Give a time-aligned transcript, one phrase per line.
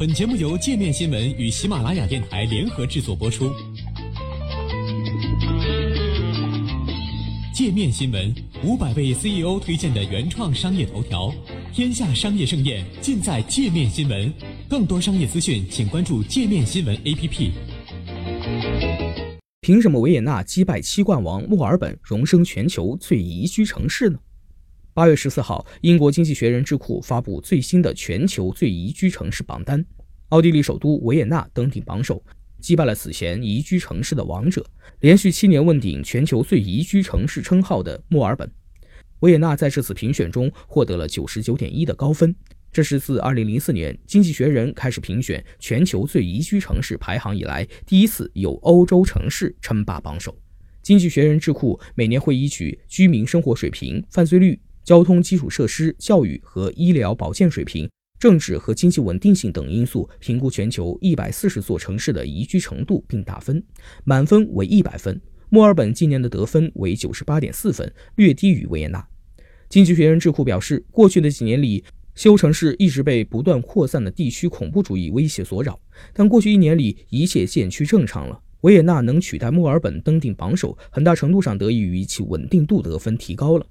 [0.00, 3.52] 本节目由界面新闻与喜马拉雅电台联合制作播出。
[7.52, 8.34] 界面新闻
[8.64, 11.30] 五百位 CEO 推荐的原创商业头条，
[11.74, 14.32] 天下商业盛宴尽在界面新闻。
[14.70, 17.50] 更多商业资讯，请关注界面新闻 APP。
[19.60, 24.18] 凭什么维也纳击败七冠王墨尔本，荣升全球最宜居城市呢？
[25.00, 29.82] 八月十四号，英国经济学人智库发布最新的全球最宜居城市榜单，
[30.28, 32.22] 奥地利首都维也纳登顶榜首。
[32.60, 34.62] 击败了此前宜居城市的王者，
[35.00, 38.52] 连续七年问鼎全球最宜居城市称号的墨尔本，
[39.20, 42.36] 维也纳在这次评选中获得了九十九点一的高分。
[42.70, 50.30] 这是自二零零四年《经济学人》开始评选全球最宜居城市排行以来，第一次有欧洲城市称霸榜首。
[50.82, 57.88] 《经济学人》智库每年会依据居民生活水平、犯罪率、交通基础设施、教育和医疗保健水平。
[58.18, 63.62] 政治和经济稳定性等因素评估全球一百四十座城市的宜居程度并打分，
[64.02, 65.20] 满分为一百分。
[65.48, 69.06] 墨尔本今年的得分为九十八点四分，略低于维也纳。
[69.68, 71.84] 经济学人智库表示，过去的几年里，
[72.16, 75.78] 西欧城市一直被不断扩散的地区恐怖主义威胁所扰，
[76.12, 78.42] 但过去一年里一切渐趋正常了。
[78.62, 83.64] 维也纳能取代墨尔本登顶榜首，很大程度上得益于其稳定度得分提高了。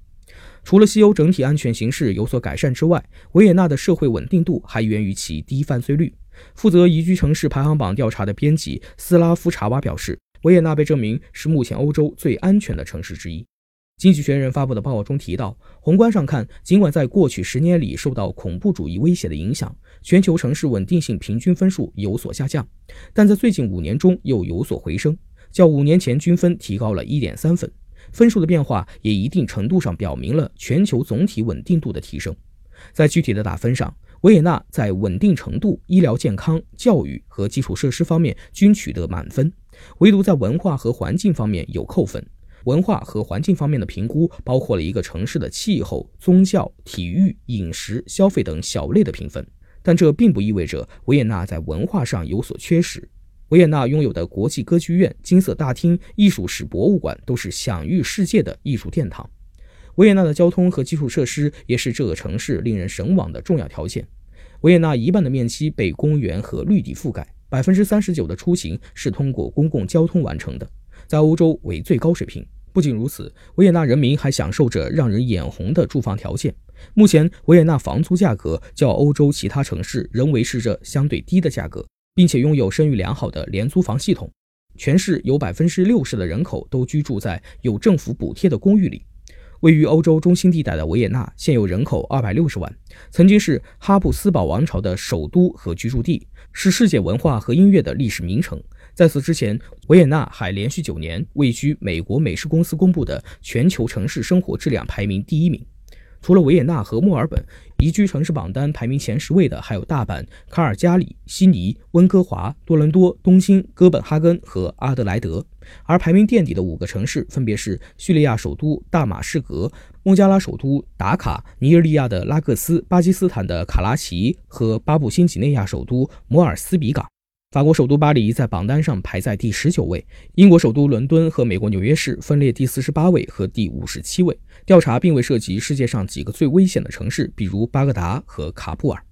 [0.70, 6.14] 除了西欧整体安全形势有所改善之外，维也纳的社会稳定度还源于其低犯罪率。
[6.54, 13.44] 负责宜居城市排行榜调查的编辑斯拉夫查瓦表示，维也纳被证明是目前欧洲最安全的城市之一。
[13.96, 22.64] 经济学人发布的报告中提到，宏观上看，尽管在过去十年里受到恐怖主义威胁的影响，全球城市稳定性平均分数有所下降，
[23.12, 25.18] 但在最近五年中又有所回升，
[25.50, 27.68] 较五年前均分提高了一点三分。
[28.12, 32.34] 分数的变化也一定程度上表明了全球总体稳定度的提升。
[32.92, 39.52] 在具体的打分上，维也纳在稳定程度、医疗健康、教育和基础设施方面均取得满分，
[39.98, 42.24] 唯独在文化和环境方面有扣分。
[42.64, 49.46] 文化和环境方面的评估包括了一个城市的气候、宗教、体育、饮食、消费等小类的评分，
[49.82, 53.08] 但这并不意味着维也纳在文化上有所缺失。
[53.50, 59.28] 维也纳拥有的国际歌剧院、金色大厅、艺术史博物馆都是享誉世界的艺术殿堂。
[59.96, 64.06] 维也纳的交通和基础设施也是这个城市令人神往的重要条件。
[64.60, 70.70] 维也纳一半的面积被公园和绿地覆盖，百分之三十九的出行是通过公共交通完成的，
[71.06, 72.46] 在欧洲为最高水平。
[72.72, 76.54] 不仅如此，维也纳人民还享受着让人眼红的住房条件。
[76.94, 81.84] 目前，维也纳房租价格较欧洲其他城市仍维持着相对低的价格。
[82.20, 84.30] 并且拥有声誉良好的廉租房系统，
[84.76, 89.06] 全市有百分之六十的人口都居住在有政府补贴的公寓里。
[89.60, 92.70] 位于欧洲中心地带的维也纳现有人口二百六十万，
[93.10, 98.62] 曾经是哈布斯堡王朝的首都和居住地，是世界文化和音乐的历史名城。
[98.92, 105.64] 在此之前，维也纳还连续九年位居美国美食公司公布的全球城市生活质量排名第一名。
[106.22, 107.42] 除了维也纳和墨尔本，
[107.80, 115.42] 宜居城市榜单排名前十位的还有大阪、卡尔加里、悉尼、温哥华、多伦多、东京、哥本哈根和阿德莱德。
[115.84, 127.06] 而排名垫底的五个城市分别是叙利亚首都大马士革、孟加拉首都达卡、尼日利亚的拉各斯、巴基斯坦的卡拉奇和巴布新几内亚首都摩尔斯比港。
[127.52, 130.06] 法国首都巴黎在榜单上排在第十九位，
[130.36, 134.38] 英国首都伦敦和美国纽约市分列第四十八位和第五十七位。
[134.64, 139.02] 调查并未涉及世界上几个最危险的城市，比如巴格达和喀布尔。